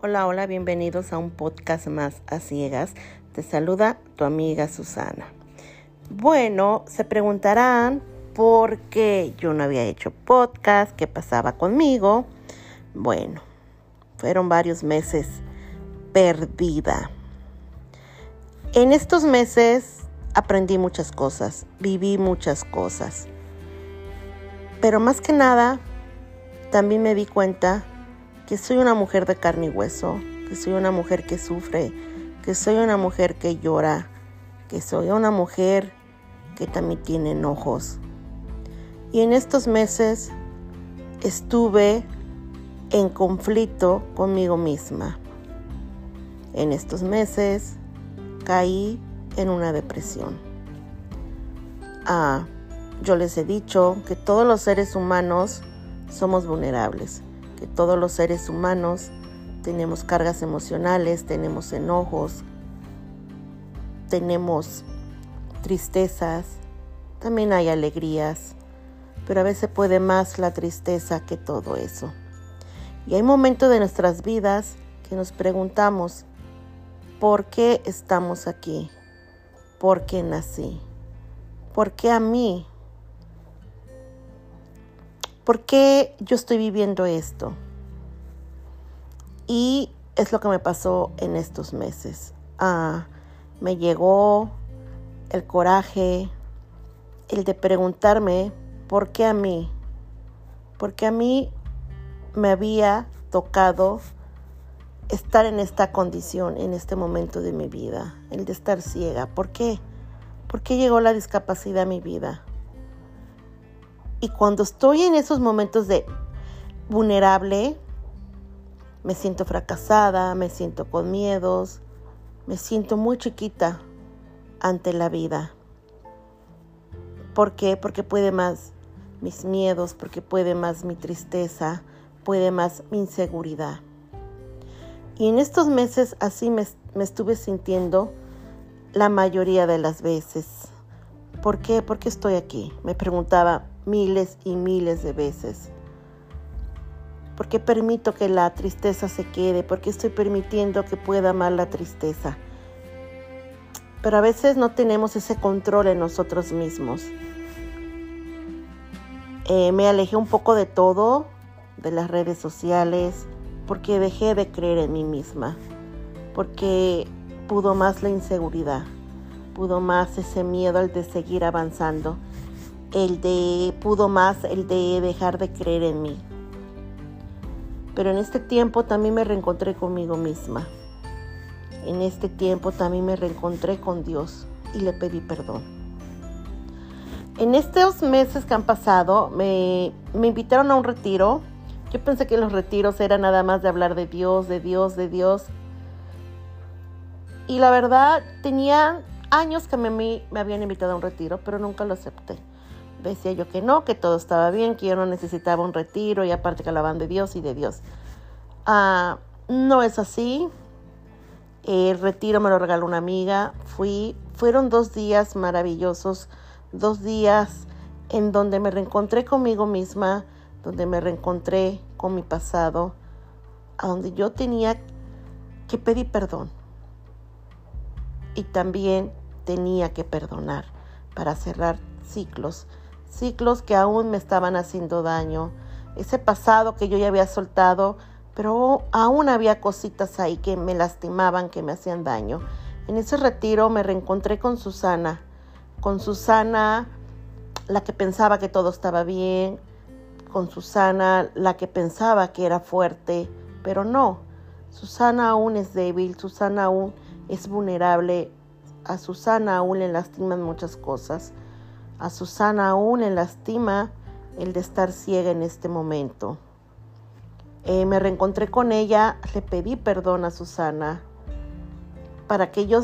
Hola, 0.00 0.28
hola, 0.28 0.46
bienvenidos 0.46 1.12
a 1.12 1.18
un 1.18 1.30
podcast 1.30 1.88
más 1.88 2.22
a 2.28 2.38
ciegas. 2.38 2.92
Te 3.32 3.42
saluda 3.42 3.98
tu 4.14 4.22
amiga 4.22 4.68
Susana. 4.68 5.26
Bueno, 6.08 6.84
se 6.86 7.04
preguntarán 7.04 8.00
por 8.32 8.78
qué 8.78 9.34
yo 9.38 9.54
no 9.54 9.64
había 9.64 9.82
hecho 9.82 10.12
podcast, 10.12 10.92
qué 10.94 11.08
pasaba 11.08 11.58
conmigo. 11.58 12.26
Bueno, 12.94 13.40
fueron 14.18 14.48
varios 14.48 14.84
meses 14.84 15.26
perdida. 16.12 17.10
En 18.74 18.92
estos 18.92 19.24
meses 19.24 20.04
aprendí 20.32 20.78
muchas 20.78 21.10
cosas, 21.10 21.66
viví 21.80 22.18
muchas 22.18 22.62
cosas. 22.62 23.26
Pero 24.80 25.00
más 25.00 25.20
que 25.20 25.32
nada, 25.32 25.80
también 26.70 27.02
me 27.02 27.16
di 27.16 27.26
cuenta 27.26 27.84
que 28.48 28.56
soy 28.56 28.78
una 28.78 28.94
mujer 28.94 29.26
de 29.26 29.36
carne 29.36 29.66
y 29.66 29.68
hueso, 29.68 30.18
que 30.48 30.56
soy 30.56 30.72
una 30.72 30.90
mujer 30.90 31.26
que 31.26 31.36
sufre, 31.36 31.92
que 32.42 32.54
soy 32.54 32.76
una 32.76 32.96
mujer 32.96 33.34
que 33.34 33.58
llora, 33.58 34.08
que 34.68 34.80
soy 34.80 35.10
una 35.10 35.30
mujer 35.30 35.92
que 36.56 36.66
también 36.66 37.02
tiene 37.02 37.32
enojos. 37.32 37.98
Y 39.12 39.20
en 39.20 39.34
estos 39.34 39.66
meses 39.66 40.30
estuve 41.22 42.02
en 42.88 43.10
conflicto 43.10 44.02
conmigo 44.16 44.56
misma. 44.56 45.18
En 46.54 46.72
estos 46.72 47.02
meses 47.02 47.74
caí 48.46 48.98
en 49.36 49.50
una 49.50 49.74
depresión. 49.74 50.38
Ah, 52.06 52.46
yo 53.02 53.14
les 53.14 53.36
he 53.36 53.44
dicho 53.44 53.98
que 54.06 54.16
todos 54.16 54.46
los 54.46 54.62
seres 54.62 54.96
humanos 54.96 55.60
somos 56.08 56.46
vulnerables 56.46 57.22
que 57.58 57.66
todos 57.66 57.98
los 57.98 58.12
seres 58.12 58.48
humanos 58.48 59.10
tenemos 59.62 60.04
cargas 60.04 60.42
emocionales, 60.42 61.26
tenemos 61.26 61.72
enojos, 61.72 62.44
tenemos 64.08 64.84
tristezas, 65.62 66.46
también 67.18 67.52
hay 67.52 67.68
alegrías, 67.68 68.54
pero 69.26 69.40
a 69.40 69.42
veces 69.42 69.68
puede 69.68 69.98
más 69.98 70.38
la 70.38 70.52
tristeza 70.54 71.26
que 71.26 71.36
todo 71.36 71.74
eso. 71.74 72.12
Y 73.08 73.16
hay 73.16 73.24
momentos 73.24 73.70
de 73.70 73.80
nuestras 73.80 74.22
vidas 74.22 74.76
que 75.08 75.16
nos 75.16 75.32
preguntamos, 75.32 76.26
¿por 77.18 77.46
qué 77.46 77.82
estamos 77.84 78.46
aquí? 78.46 78.88
¿Por 79.80 80.06
qué 80.06 80.22
nací? 80.22 80.80
¿Por 81.74 81.90
qué 81.92 82.12
a 82.12 82.20
mí? 82.20 82.67
¿Por 85.48 85.60
qué 85.60 86.14
yo 86.20 86.36
estoy 86.36 86.58
viviendo 86.58 87.06
esto? 87.06 87.54
Y 89.46 89.90
es 90.14 90.30
lo 90.30 90.40
que 90.40 90.48
me 90.48 90.58
pasó 90.58 91.12
en 91.16 91.36
estos 91.36 91.72
meses. 91.72 92.34
Ah, 92.58 93.06
me 93.58 93.78
llegó 93.78 94.50
el 95.30 95.46
coraje, 95.46 96.28
el 97.30 97.44
de 97.44 97.54
preguntarme 97.54 98.52
por 98.88 99.08
qué 99.08 99.24
a 99.24 99.32
mí, 99.32 99.72
por 100.76 100.92
qué 100.92 101.06
a 101.06 101.12
mí 101.12 101.50
me 102.34 102.50
había 102.50 103.08
tocado 103.30 104.02
estar 105.08 105.46
en 105.46 105.60
esta 105.60 105.92
condición, 105.92 106.58
en 106.58 106.74
este 106.74 106.94
momento 106.94 107.40
de 107.40 107.52
mi 107.52 107.68
vida, 107.68 108.22
el 108.30 108.44
de 108.44 108.52
estar 108.52 108.82
ciega. 108.82 109.24
¿Por 109.24 109.48
qué? 109.48 109.80
¿Por 110.46 110.60
qué 110.60 110.76
llegó 110.76 111.00
la 111.00 111.14
discapacidad 111.14 111.84
a 111.84 111.86
mi 111.86 112.00
vida? 112.00 112.44
Y 114.20 114.30
cuando 114.30 114.62
estoy 114.62 115.02
en 115.02 115.14
esos 115.14 115.40
momentos 115.40 115.86
de 115.88 116.04
vulnerable, 116.88 117.76
me 119.04 119.14
siento 119.14 119.44
fracasada, 119.44 120.34
me 120.34 120.50
siento 120.50 120.90
con 120.90 121.10
miedos, 121.10 121.80
me 122.46 122.56
siento 122.56 122.96
muy 122.96 123.18
chiquita 123.18 123.80
ante 124.60 124.92
la 124.92 125.08
vida. 125.08 125.52
¿Por 127.34 127.52
qué? 127.52 127.76
Porque 127.76 128.02
puede 128.02 128.32
más 128.32 128.72
mis 129.20 129.44
miedos, 129.44 129.94
porque 129.94 130.22
puede 130.22 130.54
más 130.54 130.84
mi 130.84 130.96
tristeza, 130.96 131.82
puede 132.24 132.50
más 132.50 132.82
mi 132.90 132.98
inseguridad. 132.98 133.80
Y 135.18 135.28
en 135.28 135.38
estos 135.38 135.68
meses 135.68 136.16
así 136.20 136.50
me, 136.50 136.66
estuve 137.00 137.36
sintiendo 137.36 138.12
la 138.92 139.08
mayoría 139.08 139.66
de 139.66 139.78
las 139.78 140.02
veces. 140.02 140.68
¿Por 141.42 141.58
qué? 141.58 141.82
¿Por 141.82 141.98
qué 141.98 142.08
estoy 142.08 142.34
aquí? 142.34 142.72
Me 142.84 142.94
preguntaba, 142.94 143.66
miles 143.88 144.38
y 144.44 144.54
miles 144.54 145.02
de 145.02 145.12
veces. 145.12 145.70
Porque 147.36 147.58
permito 147.58 148.14
que 148.14 148.28
la 148.28 148.52
tristeza 148.54 149.08
se 149.08 149.24
quede, 149.24 149.62
porque 149.62 149.90
estoy 149.90 150.10
permitiendo 150.10 150.84
que 150.84 150.96
pueda 150.96 151.30
amar 151.30 151.52
la 151.52 151.70
tristeza. 151.70 152.36
Pero 154.02 154.16
a 154.16 154.20
veces 154.20 154.56
no 154.56 154.70
tenemos 154.72 155.16
ese 155.16 155.36
control 155.36 155.88
en 155.88 155.98
nosotros 155.98 156.52
mismos. 156.52 157.02
Eh, 159.46 159.72
me 159.72 159.88
alejé 159.88 160.16
un 160.16 160.26
poco 160.26 160.54
de 160.54 160.66
todo, 160.66 161.26
de 161.78 161.90
las 161.90 162.10
redes 162.10 162.38
sociales, 162.38 163.26
porque 163.66 163.98
dejé 163.98 164.34
de 164.34 164.50
creer 164.50 164.78
en 164.78 164.92
mí 164.92 165.04
misma, 165.04 165.56
porque 166.34 167.06
pudo 167.46 167.74
más 167.74 168.02
la 168.02 168.08
inseguridad, 168.08 168.84
pudo 169.54 169.80
más 169.80 170.18
ese 170.18 170.44
miedo 170.44 170.78
al 170.78 170.92
de 170.92 171.04
seguir 171.04 171.44
avanzando 171.44 172.18
el 172.92 173.20
de 173.20 173.74
pudo 173.80 174.08
más, 174.08 174.44
el 174.44 174.66
de 174.66 175.00
dejar 175.00 175.38
de 175.38 175.52
creer 175.52 175.82
en 175.82 176.02
mí. 176.02 176.18
Pero 177.94 178.10
en 178.10 178.18
este 178.18 178.38
tiempo 178.38 178.84
también 178.84 179.14
me 179.14 179.24
reencontré 179.24 179.74
conmigo 179.74 180.16
misma. 180.16 180.66
En 181.84 182.00
este 182.00 182.28
tiempo 182.28 182.72
también 182.72 183.04
me 183.04 183.16
reencontré 183.16 183.78
con 183.78 184.04
Dios 184.04 184.46
y 184.74 184.80
le 184.80 184.92
pedí 184.92 185.20
perdón. 185.20 185.62
En 187.38 187.54
estos 187.54 188.02
meses 188.02 188.44
que 188.44 188.54
han 188.54 188.64
pasado 188.64 189.28
me, 189.30 189.92
me 190.14 190.28
invitaron 190.28 190.70
a 190.70 190.76
un 190.76 190.84
retiro. 190.84 191.42
Yo 191.92 192.00
pensé 192.00 192.26
que 192.26 192.36
los 192.36 192.52
retiros 192.52 193.00
eran 193.00 193.20
nada 193.22 193.42
más 193.42 193.62
de 193.62 193.68
hablar 193.68 193.94
de 193.94 194.06
Dios, 194.06 194.48
de 194.48 194.60
Dios, 194.60 194.96
de 194.96 195.08
Dios. 195.08 195.44
Y 197.46 197.58
la 197.58 197.70
verdad, 197.70 198.22
tenía 198.42 199.02
años 199.30 199.68
que 199.68 199.76
me, 199.76 199.90
me 199.90 200.40
habían 200.40 200.62
invitado 200.62 200.92
a 200.92 200.96
un 200.96 201.02
retiro, 201.02 201.40
pero 201.44 201.58
nunca 201.58 201.84
lo 201.84 201.94
acepté 201.94 202.38
decía 203.02 203.32
yo 203.32 203.48
que 203.48 203.62
no, 203.62 203.84
que 203.84 203.94
todo 203.94 204.16
estaba 204.16 204.50
bien, 204.50 204.76
que 204.76 204.86
yo 204.86 204.96
no 204.96 205.06
necesitaba 205.06 205.64
un 205.64 205.72
retiro 205.72 206.24
y 206.24 206.30
aparte 206.30 206.62
que 206.62 206.70
alaban 206.70 206.98
de 206.98 207.08
Dios 207.08 207.36
y 207.36 207.40
de 207.40 207.54
Dios. 207.54 207.80
Ah, 208.66 209.18
no 209.48 209.82
es 209.82 209.98
así. 209.98 210.48
El 211.64 211.98
retiro 211.98 212.40
me 212.40 212.50
lo 212.50 212.58
regaló 212.58 212.86
una 212.86 212.98
amiga. 212.98 213.54
Fui, 213.64 214.16
fueron 214.34 214.68
dos 214.68 214.94
días 214.94 215.36
maravillosos, 215.36 216.28
dos 216.72 217.02
días 217.02 217.66
en 218.10 218.32
donde 218.32 218.60
me 218.60 218.70
reencontré 218.70 219.24
conmigo 219.24 219.66
misma, 219.66 220.24
donde 220.62 220.86
me 220.86 221.00
reencontré 221.00 221.80
con 221.96 222.14
mi 222.14 222.22
pasado, 222.22 222.94
a 223.76 223.86
donde 223.86 224.12
yo 224.12 224.32
tenía 224.32 224.80
que 225.68 225.78
pedir 225.78 226.10
perdón. 226.10 226.50
Y 228.34 228.44
también 228.44 229.12
tenía 229.44 229.92
que 229.92 230.04
perdonar 230.04 230.66
para 231.14 231.34
cerrar 231.34 231.78
ciclos 232.06 232.66
ciclos 233.08 233.62
que 233.62 233.74
aún 233.74 234.10
me 234.10 234.16
estaban 234.16 234.56
haciendo 234.56 235.02
daño, 235.02 235.50
ese 235.96 236.18
pasado 236.18 236.76
que 236.76 236.88
yo 236.88 236.98
ya 236.98 237.08
había 237.08 237.26
soltado, 237.26 237.96
pero 238.34 238.82
aún 238.92 239.28
había 239.28 239.60
cositas 239.60 240.20
ahí 240.20 240.36
que 240.36 240.56
me 240.56 240.74
lastimaban, 240.74 241.50
que 241.50 241.62
me 241.62 241.72
hacían 241.72 242.04
daño. 242.04 242.40
En 242.86 242.96
ese 242.96 243.16
retiro 243.16 243.68
me 243.68 243.82
reencontré 243.82 244.38
con 244.38 244.56
Susana, 244.56 245.20
con 245.80 245.98
Susana, 245.98 246.88
la 247.66 247.82
que 247.82 247.92
pensaba 247.92 248.38
que 248.38 248.48
todo 248.48 248.70
estaba 248.70 249.04
bien, 249.04 249.58
con 250.32 250.50
Susana, 250.50 251.30
la 251.34 251.56
que 251.56 251.66
pensaba 251.66 252.28
que 252.28 252.46
era 252.46 252.60
fuerte, 252.60 253.28
pero 253.62 253.84
no. 253.84 254.20
Susana 254.70 255.30
aún 255.30 255.56
es 255.56 255.74
débil, 255.74 256.16
Susana 256.16 256.64
aún 256.64 256.94
es 257.28 257.48
vulnerable, 257.48 258.30
a 258.84 258.98
Susana 258.98 259.56
aún 259.56 259.80
le 259.80 259.88
lastiman 259.88 260.42
muchas 260.42 260.76
cosas. 260.76 261.32
A 261.98 262.10
Susana 262.10 262.68
aún 262.68 263.00
le 263.00 263.10
lastima 263.10 263.90
el 264.38 264.52
de 264.52 264.60
estar 264.60 264.92
ciega 264.92 265.32
en 265.32 265.42
este 265.42 265.68
momento. 265.68 266.38
Eh, 267.64 267.86
me 267.86 267.98
reencontré 267.98 268.48
con 268.48 268.70
ella, 268.70 269.18
le 269.34 269.42
pedí 269.42 269.74
perdón 269.74 270.24
a 270.24 270.30
Susana 270.30 271.02
para 272.28 272.52
que 272.52 272.68
yo 272.68 272.82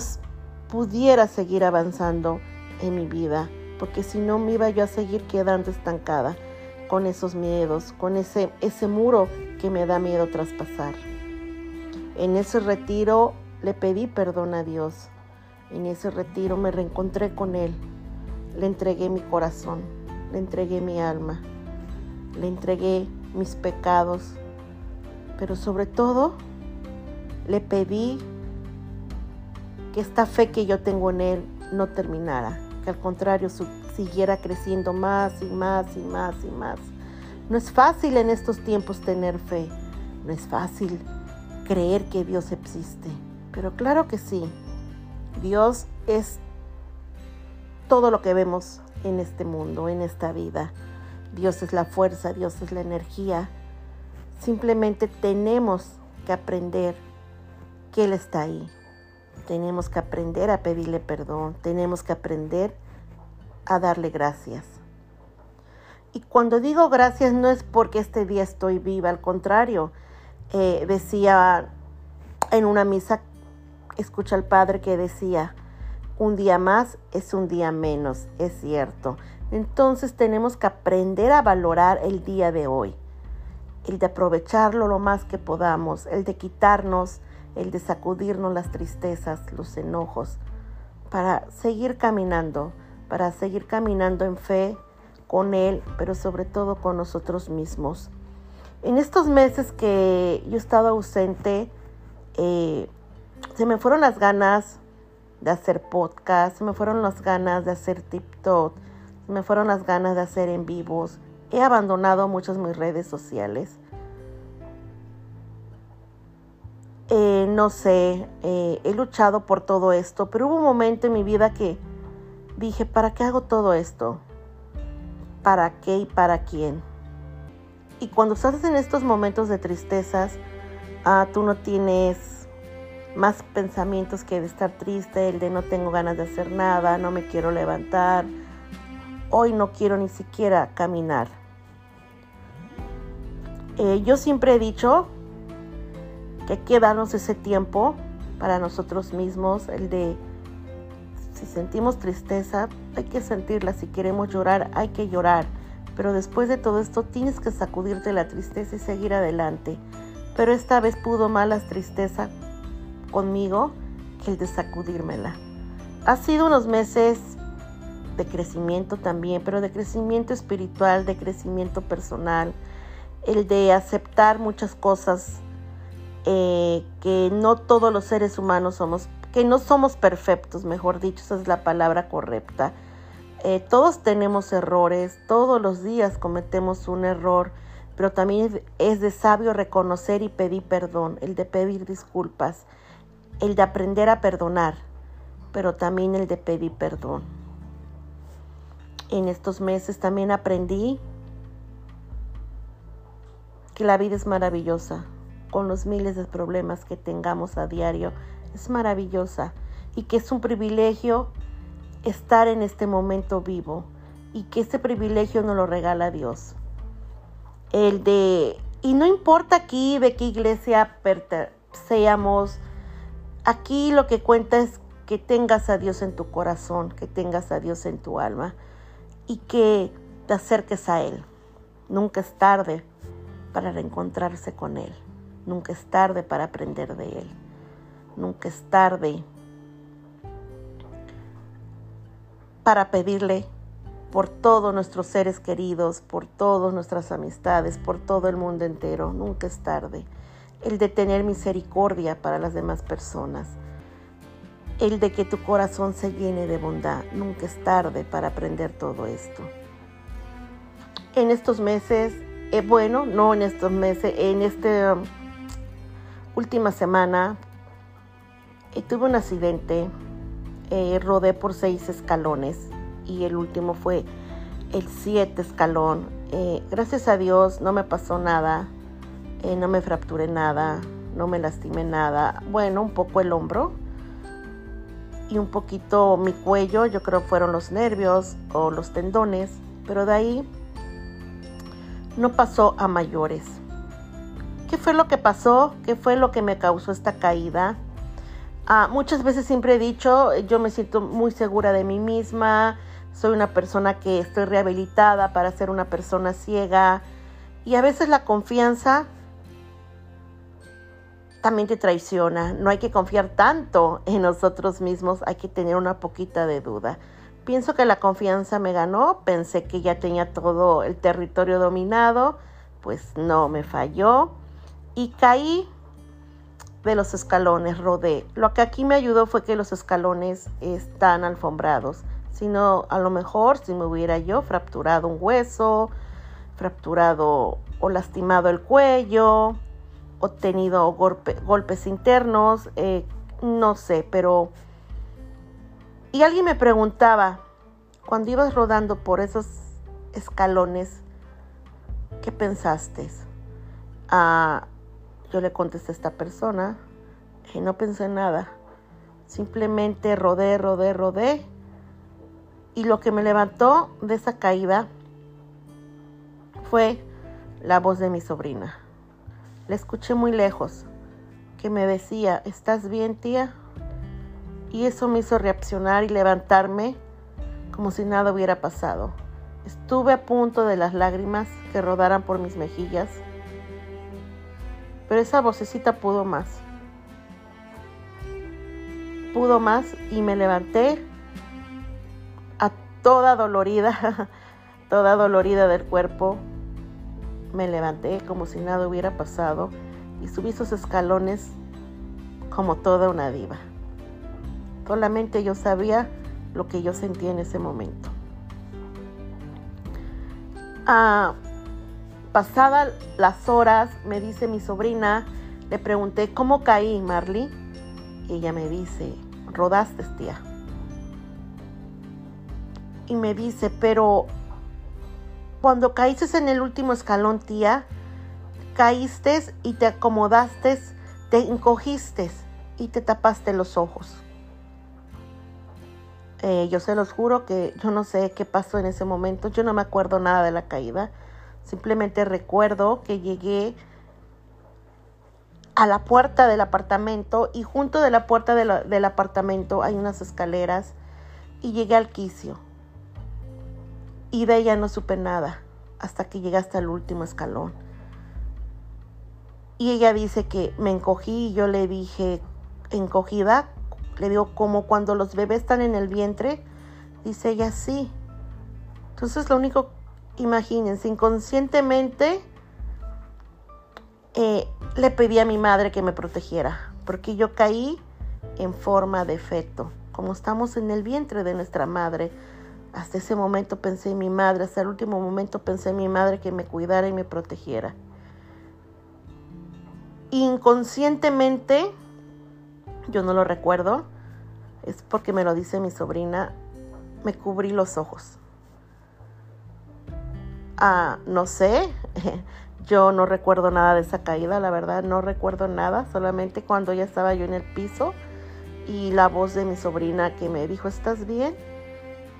pudiera 0.69 1.29
seguir 1.29 1.63
avanzando 1.63 2.41
en 2.81 2.97
mi 2.97 3.07
vida, 3.07 3.49
porque 3.79 4.03
si 4.03 4.19
no 4.19 4.41
me 4.41 4.53
iba 4.53 4.69
yo 4.71 4.83
a 4.83 4.89
seguir 4.89 5.23
quedando 5.29 5.71
estancada 5.71 6.35
con 6.89 7.07
esos 7.07 7.37
miedos, 7.37 7.93
con 7.93 8.17
ese, 8.17 8.51
ese 8.61 8.89
muro 8.89 9.29
que 9.61 9.71
me 9.71 9.87
da 9.87 10.01
miedo 10.01 10.27
traspasar. 10.29 10.95
En 12.17 12.37
ese 12.37 12.59
retiro 12.59 13.35
le 13.63 13.75
pedí 13.75 14.09
perdón 14.09 14.55
a 14.55 14.65
Dios. 14.65 15.09
En 15.71 15.87
ese 15.87 16.11
retiro 16.11 16.57
me 16.57 16.73
reencontré 16.73 17.33
con 17.33 17.55
Él 17.55 17.75
le 18.59 18.67
entregué 18.67 19.09
mi 19.09 19.21
corazón, 19.21 19.83
le 20.33 20.39
entregué 20.39 20.81
mi 20.81 21.01
alma, 21.01 21.41
le 22.41 22.49
entregué 22.49 23.07
mis 23.35 23.57
pecados, 23.57 24.23
pero 25.39 25.57
sobre 25.57 25.87
todo 25.87 26.35
le 27.49 27.61
pedí 27.61 28.19
que 29.93 30.01
esta 30.01 30.27
fe 30.27 30.51
que 30.51 30.67
yo 30.67 30.81
tengo 30.81 31.11
en 31.11 31.21
Él 31.21 31.45
no 31.73 31.89
terminara, 31.89 32.59
que 32.85 32.91
al 32.91 32.99
contrario 32.99 33.49
siguiera 33.97 34.37
creciendo 34.37 34.93
más 34.93 35.41
y 35.43 35.47
más 35.47 35.97
y 35.97 36.01
más 36.01 36.35
y 36.45 36.51
más. 36.51 36.79
No 37.49 37.57
es 37.57 37.71
fácil 37.71 38.17
en 38.17 38.31
estos 38.31 38.59
tiempos 38.61 39.01
tener 39.01 39.39
fe, 39.39 39.69
no 40.25 40.33
es 40.33 40.41
fácil 40.43 40.99
creer 41.65 42.05
que 42.07 42.25
Dios 42.25 42.53
existe, 42.53 43.09
pero 43.53 43.73
claro 43.73 44.09
que 44.09 44.19
sí, 44.19 44.45
Dios 45.43 45.87
es 46.07 46.39
todo 47.95 48.11
lo 48.11 48.23
que 48.23 48.35
vemos 48.35 48.81
en 49.05 49.21
este 49.21 49.45
mundo, 49.45 49.89
en 49.89 50.03
esta 50.03 50.33
vida. 50.33 50.73
Dios 51.33 51.63
es 51.63 51.73
la 51.73 51.85
fuerza, 51.85 52.33
Dios 52.33 52.61
es 52.61 52.73
la 52.73 52.81
energía. 52.81 53.49
Simplemente 54.41 55.07
tenemos 55.07 55.87
que 56.27 56.33
aprender 56.33 56.97
que 57.93 58.07
Él 58.07 58.13
está 58.13 58.41
ahí. 58.41 58.69
Tenemos 59.47 59.91
que 59.91 60.01
aprender 60.01 60.51
a 60.51 60.61
pedirle 60.65 60.99
perdón. 60.99 61.55
Tenemos 61.63 62.03
que 62.03 62.11
aprender 62.11 62.75
a 63.65 63.79
darle 63.79 64.11
gracias. 64.11 64.65
Y 66.13 66.23
cuando 66.23 66.59
digo 66.59 66.89
gracias 66.89 67.33
no 67.33 67.49
es 67.49 67.63
porque 67.63 68.01
este 68.01 68.27
día 68.27 68.43
estoy 68.43 68.81
viva, 68.81 69.09
al 69.09 69.21
contrario, 69.21 69.93
eh, 70.53 70.85
decía 70.89 71.71
en 72.51 72.65
una 72.65 72.85
misa, 72.85 73.21
escucha 73.97 74.35
al 74.35 74.43
Padre 74.43 74.81
que 74.81 74.97
decía, 74.97 75.55
un 76.19 76.37
día 76.37 76.59
más 76.59 76.99
es 77.13 77.35
un 77.35 77.49
día 77.49 77.73
menos, 77.73 78.27
es 78.39 78.53
cierto. 78.61 79.17
Entonces 79.51 80.15
tenemos 80.15 80.57
que 80.57 80.67
aprender 80.67 81.33
a 81.33 81.43
valorar 81.43 82.01
el 82.03 82.25
día 82.25 82.53
de 82.53 82.67
hoy, 82.67 82.95
el 83.87 83.99
de 83.99 84.07
aprovecharlo 84.07 84.89
lo 84.89 84.99
más 84.99 85.25
que 85.25 85.39
podamos, 85.39 86.07
el 86.07 86.25
de 86.25 86.37
quitarnos, 86.37 87.21
el 87.57 87.71
de 87.71 87.79
sacudirnos 87.79 88.53
las 88.53 88.71
tristezas, 88.71 89.53
los 89.53 89.77
enojos, 89.77 90.39
para 91.11 91.49
seguir 91.51 91.99
caminando, 91.99 92.73
para 93.09 93.31
seguir 93.33 93.67
caminando 93.67 94.25
en 94.25 94.37
fe 94.37 94.77
con 95.27 95.55
Él, 95.55 95.83
pero 95.99 96.15
sobre 96.15 96.45
todo 96.45 96.77
con 96.77 96.97
nosotros 96.97 97.49
mismos. 97.49 98.11
En 98.83 98.99
estos 98.99 99.29
meses 99.29 99.73
que 99.73 100.45
yo 100.49 100.55
he 100.55 100.59
estado 100.59 100.89
ausente, 100.89 101.71
eh, 102.37 102.89
se 103.55 103.67
me 103.67 103.79
fueron 103.79 104.01
las 104.01 104.19
ganas 104.19 104.79
de 105.45 105.51
hacer 105.51 105.83
podcast, 105.83 106.63
me 106.63 106.73
fueron 106.73 107.03
las 107.03 107.21
ganas 107.21 107.67
de 107.67 107.73
hacer 107.73 108.01
TikTok, 108.01 108.75
me 109.29 109.43
fueron 109.43 109.67
las 109.67 109.85
ganas 109.85 110.17
de 110.17 110.23
hacer 110.23 110.49
en 110.49 110.65
vivos. 110.65 111.19
He 111.51 111.61
abandonado 111.61 112.29
muchas 112.29 112.57
mis 112.57 112.75
redes 112.77 113.07
sociales. 113.07 113.79
Eh, 117.11 117.47
no 117.51 117.69
sé, 117.69 118.27
eh, 118.43 118.81
he 118.83 118.95
luchado 118.95 119.45
por 119.45 119.61
todo 119.61 119.93
esto, 119.93 120.31
pero 120.31 120.47
hubo 120.47 120.57
un 120.57 120.63
momento 120.63 121.09
en 121.09 121.13
mi 121.13 121.23
vida 121.23 121.53
que 121.53 121.77
dije, 122.57 122.87
¿para 122.87 123.13
qué 123.13 123.25
hago 123.25 123.43
todo 123.43 123.75
esto? 123.75 124.21
¿Para 125.43 125.79
qué 125.83 125.99
y 125.99 126.07
para 126.07 126.45
quién? 126.45 126.83
Y 128.01 128.09
cuando 128.09 128.35
estás 128.35 128.65
en 128.65 128.77
estos 128.77 129.03
momentos 129.03 129.51
de 129.51 129.59
tristezas, 129.59 130.39
ah, 131.05 131.29
tú 131.35 131.43
no 131.43 131.57
tienes 131.57 132.34
más 133.17 133.43
pensamientos 133.55 134.25
que 134.25 134.41
de 134.41 134.47
estar 134.47 134.73
triste, 134.73 135.29
el 135.29 135.39
de 135.39 135.51
no 135.51 135.63
tengo 135.63 135.91
ganas 135.91 136.17
de 136.17 136.25
hacer 136.25 136.51
nada, 136.51 136.99
no 136.99 137.11
me 137.11 137.27
quiero 137.27 137.51
levantar, 137.51 138.25
hoy 139.31 139.53
no 139.53 139.73
quiero 139.73 139.97
ni 139.97 140.09
siquiera 140.09 140.71
caminar. 140.75 141.29
Eh, 143.79 144.03
yo 144.05 144.17
siempre 144.17 144.55
he 144.55 144.59
dicho 144.59 145.09
que 146.47 146.55
hay 146.55 146.59
que 146.61 146.81
darnos 146.81 147.15
ese 147.15 147.35
tiempo 147.35 147.95
para 148.39 148.59
nosotros 148.59 149.13
mismos, 149.13 149.69
el 149.69 149.89
de 149.91 150.17
si 151.33 151.47
sentimos 151.47 151.99
tristeza, 151.99 152.69
hay 152.97 153.05
que 153.05 153.21
sentirla, 153.21 153.73
si 153.73 153.87
queremos 153.89 154.29
llorar, 154.29 154.71
hay 154.75 154.89
que 154.89 155.09
llorar, 155.09 155.47
pero 155.97 156.13
después 156.13 156.49
de 156.49 156.57
todo 156.57 156.81
esto 156.81 157.03
tienes 157.03 157.41
que 157.41 157.51
sacudirte 157.51 158.13
la 158.13 158.29
tristeza 158.29 158.77
y 158.77 158.79
seguir 158.79 159.15
adelante. 159.15 159.79
Pero 160.37 160.53
esta 160.53 160.81
vez 160.81 160.97
pudo 160.97 161.29
más 161.29 161.49
la 161.49 161.61
tristeza 161.61 162.29
conmigo 163.15 163.71
que 164.25 164.33
el 164.33 164.39
de 164.39 164.49
sacudírmela. 164.49 165.37
Ha 166.05 166.17
sido 166.17 166.47
unos 166.47 166.67
meses 166.67 167.21
de 168.17 168.27
crecimiento 168.27 168.97
también, 168.97 169.41
pero 169.45 169.61
de 169.61 169.71
crecimiento 169.71 170.35
espiritual, 170.35 171.07
de 171.07 171.17
crecimiento 171.17 171.81
personal, 171.81 172.53
el 173.25 173.47
de 173.47 173.73
aceptar 173.73 174.41
muchas 174.41 174.75
cosas 174.75 175.37
eh, 176.27 176.85
que 177.01 177.31
no 177.33 177.55
todos 177.55 177.93
los 177.93 178.05
seres 178.05 178.37
humanos 178.37 178.75
somos, 178.75 179.09
que 179.33 179.45
no 179.45 179.61
somos 179.61 179.97
perfectos, 179.97 180.65
mejor 180.65 180.99
dicho, 180.99 181.23
esa 181.23 181.37
es 181.37 181.47
la 181.47 181.63
palabra 181.63 182.09
correcta. 182.09 182.73
Eh, 183.45 183.65
todos 183.71 184.03
tenemos 184.03 184.53
errores, 184.53 185.21
todos 185.29 185.63
los 185.63 185.85
días 185.85 186.19
cometemos 186.19 186.89
un 186.89 187.05
error, 187.05 187.53
pero 187.95 188.11
también 188.11 188.61
es 188.79 189.01
de 189.01 189.13
sabio 189.13 189.53
reconocer 189.53 190.23
y 190.23 190.29
pedir 190.29 190.65
perdón, 190.65 191.19
el 191.21 191.37
de 191.37 191.45
pedir 191.45 191.87
disculpas 191.87 192.67
el 193.41 193.55
de 193.55 193.63
aprender 193.63 194.09
a 194.09 194.21
perdonar, 194.21 194.77
pero 195.53 195.75
también 195.75 196.15
el 196.15 196.27
de 196.27 196.37
pedir 196.37 196.73
perdón. 196.73 197.23
En 199.11 199.29
estos 199.29 199.61
meses 199.61 199.99
también 199.99 200.31
aprendí 200.31 200.99
que 203.75 203.85
la 203.85 203.97
vida 203.99 204.17
es 204.17 204.27
maravillosa, 204.27 205.05
con 205.51 205.69
los 205.69 205.87
miles 205.87 206.17
de 206.17 206.25
problemas 206.25 206.85
que 206.85 206.97
tengamos 206.97 207.57
a 207.59 207.67
diario, 207.67 208.13
es 208.55 208.71
maravillosa 208.71 209.53
y 209.95 210.05
que 210.05 210.17
es 210.17 210.33
un 210.33 210.41
privilegio 210.41 211.29
estar 212.05 212.49
en 212.49 212.63
este 212.63 212.87
momento 212.87 213.41
vivo 213.41 213.85
y 214.33 214.45
que 214.45 214.61
ese 214.61 214.79
privilegio 214.79 215.43
nos 215.43 215.57
lo 215.57 215.67
regala 215.67 216.11
Dios. 216.11 216.57
El 217.73 218.05
de, 218.05 218.57
y 218.83 218.95
no 218.95 219.07
importa 219.07 219.57
aquí 219.57 219.99
de 219.99 220.15
qué 220.17 220.25
iglesia 220.27 220.99
seamos, 221.89 222.59
Aquí 223.47 223.93
lo 223.93 224.07
que 224.07 224.23
cuenta 224.23 224.59
es 224.59 224.81
que 225.05 225.19
tengas 225.19 225.69
a 225.69 225.77
Dios 225.77 226.01
en 226.01 226.17
tu 226.17 226.31
corazón, 226.31 226.91
que 226.91 227.07
tengas 227.07 227.53
a 227.53 227.61
Dios 227.61 227.85
en 227.85 227.99
tu 227.99 228.19
alma 228.19 228.55
y 229.27 229.37
que 229.37 229.93
te 230.27 230.33
acerques 230.33 230.89
a 230.89 231.03
Él. 231.03 231.23
Nunca 231.91 232.21
es 232.21 232.33
tarde 232.39 232.83
para 233.53 233.71
reencontrarse 233.71 234.55
con 234.55 234.79
Él. 234.79 234.95
Nunca 235.45 235.73
es 235.73 235.85
tarde 235.85 236.23
para 236.23 236.45
aprender 236.45 236.97
de 236.97 237.21
Él. 237.21 237.31
Nunca 238.17 238.49
es 238.49 238.63
tarde 238.71 239.23
para 242.63 242.91
pedirle 242.91 243.45
por 244.11 244.31
todos 244.31 244.73
nuestros 244.73 245.07
seres 245.07 245.39
queridos, 245.39 246.01
por 246.01 246.27
todas 246.27 246.73
nuestras 246.73 247.13
amistades, 247.13 247.77
por 247.77 247.99
todo 247.99 248.29
el 248.29 248.39
mundo 248.39 248.65
entero. 248.65 249.13
Nunca 249.13 249.47
es 249.47 249.59
tarde 249.59 250.07
el 250.63 250.79
de 250.79 250.89
tener 250.89 251.25
misericordia 251.25 252.21
para 252.21 252.39
las 252.39 252.55
demás 252.55 252.83
personas, 252.83 253.49
el 254.81 255.01
de 255.01 255.13
que 255.13 255.25
tu 255.25 255.43
corazón 255.43 255.95
se 255.95 256.13
llene 256.13 256.47
de 256.47 256.59
bondad. 256.59 257.05
Nunca 257.13 257.47
es 257.47 257.63
tarde 257.63 258.05
para 258.05 258.29
aprender 258.29 258.73
todo 258.73 259.07
esto. 259.07 259.43
En 261.15 261.31
estos 261.31 261.61
meses, 261.61 262.13
eh, 262.51 262.61
bueno, 262.61 263.07
no 263.07 263.35
en 263.35 263.43
estos 263.43 263.71
meses, 263.71 264.15
en 264.17 264.43
esta 264.43 264.95
um, 264.95 265.05
última 266.35 266.73
semana 266.73 267.37
eh, 268.75 268.83
tuve 268.83 269.07
un 269.07 269.15
accidente, 269.15 269.89
eh, 270.71 270.99
rodé 270.99 271.35
por 271.35 271.55
seis 271.55 271.89
escalones 271.89 272.59
y 273.07 273.25
el 273.25 273.37
último 273.37 273.75
fue 273.75 274.05
el 274.73 274.89
siete 274.89 275.43
escalón. 275.43 276.09
gracias 276.69 277.07
a 277.07 277.17
Dios 277.17 277.61
no 277.61 277.73
me 277.73 277.85
pasó 277.85 278.19
nada, 278.19 278.67
eh, 279.45 279.57
no 279.57 279.69
me 279.69 279.83
fracturé 279.83 280.27
nada, 280.27 280.81
no 281.15 281.27
me 281.27 281.39
lastimé 281.39 281.85
nada. 281.85 282.43
Bueno, 282.51 282.83
un 282.83 282.91
poco 282.91 283.21
el 283.21 283.31
hombro 283.33 283.73
y 285.29 285.37
un 285.37 285.49
poquito 285.49 286.17
mi 286.17 286.33
cuello, 286.33 286.87
yo 286.87 287.03
creo 287.03 287.21
fueron 287.21 287.53
los 287.53 287.71
nervios 287.71 288.37
o 288.53 288.71
los 288.71 288.93
tendones, 288.93 289.51
pero 289.87 290.07
de 290.07 290.15
ahí 290.15 290.49
no 292.17 292.33
pasó 292.33 292.75
a 292.79 292.89
mayores. 292.89 293.45
¿Qué 294.71 294.79
fue 294.79 294.95
lo 294.95 295.09
que 295.09 295.19
pasó? 295.19 295.75
¿Qué 295.85 295.95
fue 295.95 296.17
lo 296.17 296.31
que 296.31 296.41
me 296.41 296.59
causó 296.59 296.91
esta 296.91 297.13
caída? 297.15 297.77
Ah, 298.67 298.89
muchas 298.91 299.23
veces 299.23 299.45
siempre 299.45 299.75
he 299.75 299.79
dicho, 299.79 300.35
yo 300.49 300.59
me 300.59 300.71
siento 300.71 301.03
muy 301.03 301.33
segura 301.33 301.73
de 301.73 301.85
mí 301.85 301.99
misma, 301.99 302.79
soy 303.13 303.33
una 303.33 303.49
persona 303.49 304.01
que 304.01 304.21
estoy 304.21 304.47
rehabilitada 304.47 305.35
para 305.35 305.53
ser 305.53 305.69
una 305.69 305.85
persona 305.85 306.33
ciega 306.33 307.03
y 307.67 307.75
a 307.75 307.83
veces 307.83 308.09
la 308.09 308.25
confianza 308.25 309.05
también 311.45 311.69
te 311.69 311.77
traiciona. 311.77 312.55
No 312.55 312.71
hay 312.71 312.79
que 312.79 312.91
confiar 312.91 313.29
tanto 313.29 314.01
en 314.07 314.23
nosotros 314.23 314.81
mismos, 314.81 315.23
hay 315.27 315.35
que 315.35 315.47
tener 315.47 315.77
una 315.77 316.01
poquita 316.01 316.47
de 316.47 316.63
duda. 316.63 316.99
Pienso 317.45 317.75
que 317.75 317.85
la 317.85 318.01
confianza 318.01 318.59
me 318.59 318.73
ganó, 318.73 319.21
pensé 319.27 319.65
que 319.65 319.83
ya 319.83 320.01
tenía 320.01 320.33
todo 320.33 320.85
el 320.85 320.97
territorio 320.97 321.59
dominado, 321.59 322.39
pues 322.81 323.15
no, 323.19 323.51
me 323.51 323.63
falló 323.63 324.31
y 324.95 325.11
caí 325.21 325.69
de 326.83 326.95
los 326.95 327.13
escalones, 327.13 327.77
rodé. 327.77 328.27
Lo 328.35 328.55
que 328.55 328.63
aquí 328.63 328.87
me 328.87 328.95
ayudó 328.95 329.27
fue 329.27 329.45
que 329.45 329.55
los 329.55 329.71
escalones 329.71 330.49
están 330.63 331.25
alfombrados. 331.25 332.05
Si 332.33 332.49
no, 332.49 332.87
a 332.89 332.99
lo 332.99 333.11
mejor 333.11 333.59
si 333.59 333.75
me 333.75 333.85
hubiera 333.85 334.17
yo 334.17 334.41
fracturado 334.41 335.09
un 335.09 335.19
hueso, 335.21 335.91
fracturado 336.57 337.59
o 337.81 337.91
lastimado 337.91 338.49
el 338.49 338.63
cuello, 338.63 339.57
o 340.21 340.31
tenido 340.31 340.91
golpes 340.93 341.87
internos, 341.87 342.71
eh, 342.77 343.05
no 343.43 343.75
sé, 343.75 344.07
pero... 344.11 344.51
Y 346.13 346.23
alguien 346.23 346.45
me 346.45 346.55
preguntaba, 346.55 347.41
cuando 348.07 348.31
ibas 348.31 348.55
rodando 348.55 348.97
por 348.97 349.21
esos 349.21 349.47
escalones, 350.13 351.03
¿qué 352.23 352.31
pensaste? 352.31 353.11
Ah, 354.09 354.67
yo 355.33 355.41
le 355.41 355.53
contesté 355.53 355.91
a 355.91 355.95
esta 355.95 356.11
persona 356.13 356.79
y 357.53 357.61
no 357.61 357.77
pensé 357.77 358.09
nada. 358.09 358.49
Simplemente 359.27 360.15
rodé, 360.17 360.59
rodé, 360.59 360.93
rodé. 360.93 361.45
Y 362.75 362.85
lo 362.85 363.01
que 363.01 363.11
me 363.11 363.23
levantó 363.23 363.91
de 364.01 364.15
esa 364.15 364.39
caída 364.39 364.87
fue 366.71 367.05
la 367.63 367.81
voz 367.81 367.99
de 367.99 368.11
mi 368.11 368.21
sobrina. 368.21 368.84
La 369.69 369.75
escuché 369.75 370.15
muy 370.15 370.33
lejos, 370.33 370.85
que 371.61 371.71
me 371.71 371.87
decía, 371.87 372.43
¿estás 372.45 372.89
bien, 372.89 373.17
tía? 373.17 373.55
Y 374.71 374.87
eso 374.87 375.09
me 375.09 375.21
hizo 375.21 375.39
reaccionar 375.39 376.05
y 376.05 376.09
levantarme 376.09 376.97
como 377.73 377.91
si 377.91 378.05
nada 378.05 378.33
hubiera 378.33 378.61
pasado. 378.61 379.13
Estuve 379.67 380.13
a 380.13 380.27
punto 380.27 380.67
de 380.67 380.77
las 380.77 380.95
lágrimas 380.95 381.49
que 381.73 381.81
rodaran 381.81 382.23
por 382.23 382.39
mis 382.39 382.57
mejillas 382.57 383.09
pero 385.09 385.21
esa 385.21 385.41
vocecita 385.41 385.97
pudo 385.97 386.25
más. 386.25 386.47
Pudo 389.33 389.61
más 389.61 389.85
y 390.11 390.23
me 390.23 390.37
levanté 390.37 391.05
a 392.59 392.71
toda 393.03 393.37
dolorida, 393.37 394.29
toda 394.89 395.17
dolorida 395.17 395.69
del 395.69 395.85
cuerpo. 395.85 396.39
Me 397.55 397.69
levanté 397.69 398.21
como 398.27 398.45
si 398.45 398.61
nada 398.61 398.87
hubiera 398.87 399.17
pasado 399.17 399.71
y 400.21 400.29
subí 400.29 400.51
esos 400.51 400.73
escalones 400.73 401.49
como 402.51 402.77
toda 402.77 403.09
una 403.09 403.31
diva. 403.31 403.57
Solamente 404.87 405.43
yo 405.43 405.55
sabía 405.55 406.11
lo 406.53 406.69
que 406.69 406.83
yo 406.83 406.93
sentía 406.93 407.31
en 407.31 407.39
ese 407.39 407.59
momento. 407.59 408.11
Ah, 410.87 411.35
Pasadas 412.35 412.93
las 413.17 413.49
horas, 413.49 413.91
me 414.05 414.21
dice 414.21 414.49
mi 414.49 414.59
sobrina, 414.59 415.25
le 415.71 415.79
pregunté, 415.79 416.35
¿cómo 416.35 416.65
caí, 416.65 417.01
Marley? 417.01 417.49
Y 418.27 418.33
ella 418.33 418.53
me 418.53 418.69
dice, 418.69 419.15
rodaste, 419.53 420.03
tía. 420.19 420.41
Y 423.07 423.15
me 423.15 423.37
dice, 423.37 423.71
pero 423.71 424.27
cuando 425.65 425.95
caíste 425.95 426.37
en 426.37 426.51
el 426.51 426.61
último 426.61 426.93
escalón, 426.93 427.39
tía, 427.39 427.87
caíste 428.75 429.43
y 429.63 429.73
te 429.73 429.87
acomodaste, 429.87 430.79
te 431.31 431.39
encogiste 431.39 432.31
y 432.77 432.89
te 432.89 433.01
tapaste 433.01 433.55
los 433.55 433.79
ojos. 433.79 434.15
Eh, 436.43 436.69
yo 436.71 436.81
se 436.81 436.95
los 436.95 437.13
juro 437.13 437.47
que 437.47 437.73
yo 437.83 437.91
no 437.91 438.05
sé 438.05 438.33
qué 438.33 438.45
pasó 438.45 438.77
en 438.77 438.85
ese 438.85 439.07
momento, 439.07 439.49
yo 439.49 439.65
no 439.65 439.73
me 439.73 439.81
acuerdo 439.81 440.21
nada 440.21 440.43
de 440.43 440.51
la 440.51 440.69
caída. 440.69 441.11
Simplemente 441.65 442.27
recuerdo 442.27 443.03
que 443.03 443.21
llegué 443.21 443.75
a 445.77 445.87
la 445.87 446.05
puerta 446.05 446.47
del 446.47 446.61
apartamento 446.61 447.49
y 447.55 447.63
junto 447.63 448.03
de 448.03 448.11
la 448.11 448.27
puerta 448.27 448.55
del 448.55 449.05
apartamento 449.07 449.83
hay 449.83 449.95
unas 449.95 450.21
escaleras 450.21 450.93
y 451.63 451.73
llegué 451.73 451.97
al 451.97 452.11
quicio. 452.11 452.59
Y 454.35 454.47
de 454.47 454.57
ella 454.57 454.75
no 454.75 454.89
supe 454.89 455.17
nada 455.17 455.61
hasta 456.01 456.25
que 456.25 456.41
llegué 456.41 456.57
hasta 456.57 456.81
el 456.81 456.89
último 456.89 457.23
escalón. 457.23 457.73
Y 459.79 459.93
ella 459.93 460.13
dice 460.13 460.49
que 460.49 460.75
me 460.77 460.91
encogí 460.91 461.51
y 461.51 461.55
yo 461.55 461.69
le 461.69 461.87
dije, 461.87 462.43
encogida, 462.91 463.69
le 464.19 464.29
digo 464.29 464.53
como 464.57 464.89
cuando 464.89 465.15
los 465.15 465.37
bebés 465.37 465.61
están 465.61 465.83
en 465.83 465.95
el 465.95 466.09
vientre. 466.09 466.65
Dice 467.25 467.51
ella, 467.51 467.71
sí. 467.71 468.11
Entonces 469.11 469.49
lo 469.49 469.55
único 469.55 469.91
imagínense, 470.37 471.07
inconscientemente 471.07 472.43
eh, 474.35 474.67
le 474.97 475.11
pedí 475.13 475.39
a 475.39 475.45
mi 475.45 475.59
madre 475.59 475.93
que 475.93 476.03
me 476.03 476.13
protegiera, 476.13 476.93
porque 477.05 477.37
yo 477.37 477.55
caí 477.55 478.01
en 478.59 478.75
forma 478.75 479.25
de 479.25 479.39
feto, 479.39 479.93
como 480.11 480.33
estamos 480.33 480.77
en 480.77 480.91
el 480.91 481.05
vientre 481.05 481.45
de 481.45 481.55
nuestra 481.55 481.87
madre. 481.87 482.33
Hasta 482.95 483.19
ese 483.19 483.35
momento 483.35 483.81
pensé 483.81 484.13
en 484.13 484.19
mi 484.19 484.31
madre, 484.31 484.65
hasta 484.65 484.81
el 484.81 484.87
último 484.87 485.21
momento 485.21 485.59
pensé 485.59 485.91
en 485.91 485.97
mi 485.97 486.09
madre 486.09 486.39
que 486.39 486.53
me 486.53 486.65
cuidara 486.65 487.09
y 487.09 487.13
me 487.13 487.25
protegiera. 487.25 487.95
Inconscientemente, 490.31 491.91
yo 493.09 493.23
no 493.25 493.35
lo 493.35 493.43
recuerdo, 493.43 494.05
es 494.85 495.03
porque 495.03 495.33
me 495.33 495.43
lo 495.43 495.55
dice 495.55 495.81
mi 495.81 495.91
sobrina, 495.91 496.53
me 497.25 497.35
cubrí 497.35 497.71
los 497.71 497.99
ojos. 497.99 498.39
Ah, 500.77 501.19
no 501.27 501.47
sé, 501.47 501.89
yo 502.87 503.11
no 503.11 503.27
recuerdo 503.27 503.73
nada 503.73 503.95
de 503.95 504.03
esa 504.03 504.23
caída, 504.23 504.61
la 504.61 504.71
verdad, 504.71 505.03
no 505.03 505.21
recuerdo 505.21 505.67
nada, 505.67 506.07
solamente 506.13 506.63
cuando 506.63 506.93
ya 506.93 507.03
estaba 507.03 507.35
yo 507.35 507.45
en 507.45 507.55
el 507.55 507.63
piso 507.75 508.15
y 508.87 509.11
la 509.11 509.27
voz 509.27 509.55
de 509.55 509.65
mi 509.65 509.77
sobrina 509.77 510.37
que 510.37 510.49
me 510.49 510.69
dijo, 510.69 510.87
¿estás 510.87 511.27
bien? 511.27 511.74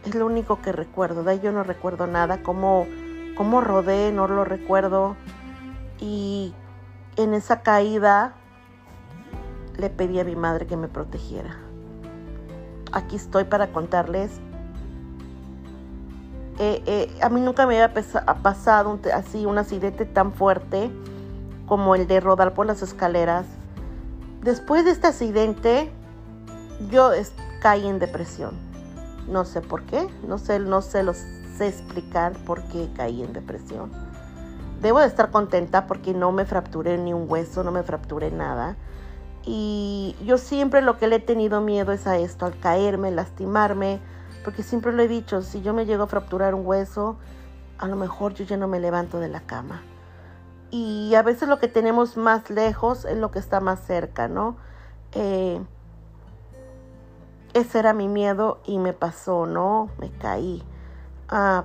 Es 0.05 0.15
lo 0.15 0.27
único 0.27 0.61
que 0.61 0.73
recuerdo, 0.73 1.23
de 1.23 1.33
ahí 1.33 1.41
yo 1.41 1.53
no 1.53 1.63
recuerdo 1.63 2.07
nada, 2.07 2.43
cómo, 2.43 2.87
cómo 3.37 3.61
rodé, 3.61 4.13
no 4.13 4.29
lo 4.29 4.45
recuerdo. 4.45 5.17
Y 5.99 6.55
en 7.17 7.35
esa 7.35 7.63
caída 7.63 8.35
le 9.79 9.91
pedí 9.91 10.21
a 10.21 10.25
mi 10.25 10.37
madre 10.37 10.67
que 10.67 10.77
me 10.77 10.89
protegiera. 10.89 11.57
Aquí 12.93 13.17
estoy 13.17 13.45
para 13.45 13.69
contarles 13.69 14.41
eh, 16.59 16.83
eh, 16.87 17.19
a 17.21 17.29
mí 17.31 17.41
nunca 17.41 17.67
me 17.67 17.83
había 17.83 17.93
pasado 18.43 19.01
así 19.13 19.45
un 19.45 19.59
accidente 19.59 20.05
tan 20.05 20.33
fuerte 20.33 20.89
como 21.67 21.97
el 21.97 22.07
de 22.07 22.21
rodar 22.21 22.55
por 22.55 22.67
las 22.67 22.83
escaleras. 22.83 23.47
Después 24.43 24.85
de 24.85 24.93
este 24.93 25.09
accidente, 25.09 25.91
yo 26.91 27.11
caí 27.61 27.87
en 27.87 27.99
depresión. 27.99 28.64
No 29.29 29.45
sé 29.45 29.61
por 29.61 29.83
qué, 29.85 30.07
no 30.27 30.39
sé, 30.39 30.59
no 30.59 30.83
sé, 30.83 31.03
lo 31.03 31.15
sé 31.15 31.69
explicar 31.69 32.33
por 32.45 32.63
qué 32.65 32.91
caí 32.97 33.23
en 33.23 33.33
depresión. 33.33 33.91
Debo 34.81 35.01
de 35.01 35.07
estar 35.07 35.31
contenta 35.31 35.87
porque 35.87 36.13
no 36.13 36.31
me 36.33 36.45
fracturé 36.45 36.99
ni 36.99 37.13
un 37.15 37.31
hueso, 37.31 37.65
no 37.65 37.71
me 37.71 37.83
fracturé 37.83 38.31
nada. 38.31 38.77
Y 39.47 40.17
yo 40.25 40.39
siempre 40.39 40.83
lo 40.83 40.99
que 40.99 41.07
le 41.07 41.17
he 41.17 41.21
tenido 41.21 41.61
miedo 41.61 41.93
es 41.93 42.07
a 42.07 42.19
esto, 42.19 42.47
al 42.47 42.59
caerme, 42.59 43.11
lastimarme, 43.11 44.01
porque 44.43 44.63
siempre 44.63 44.93
lo 44.93 45.03
he 45.03 45.09
dicho, 45.09 45.43
si 45.43 45.63
yo 45.63 45.73
me 45.73 45.87
llego 45.87 46.05
a 46.05 46.07
fracturar 46.07 46.55
un 46.55 46.67
hueso, 46.67 47.17
a 47.79 47.89
lo 47.89 47.97
mejor 47.97 48.35
yo 48.35 48.45
ya 48.45 48.57
no 48.57 48.69
me 48.69 48.81
levanto 48.81 49.21
de 49.21 49.29
la 49.29 49.41
cama. 49.41 49.83
Y 50.71 51.15
a 51.15 51.23
veces 51.23 51.49
lo 51.49 51.59
que 51.59 51.69
tenemos 51.69 52.17
más 52.17 52.51
lejos 52.51 53.05
es 53.05 53.17
lo 53.17 53.31
que 53.31 53.39
está 53.39 53.61
más 53.61 53.81
cerca, 53.81 54.29
¿no? 54.29 54.57
Eh, 55.13 55.61
ese 57.55 57.79
era 57.79 57.93
mi 57.93 58.09
miedo 58.09 58.61
y 58.65 58.79
me 58.79 58.93
pasó, 58.93 59.47
¿no? 59.47 59.89
Me 59.99 60.11
caí. 60.11 60.63
Ah, 61.29 61.65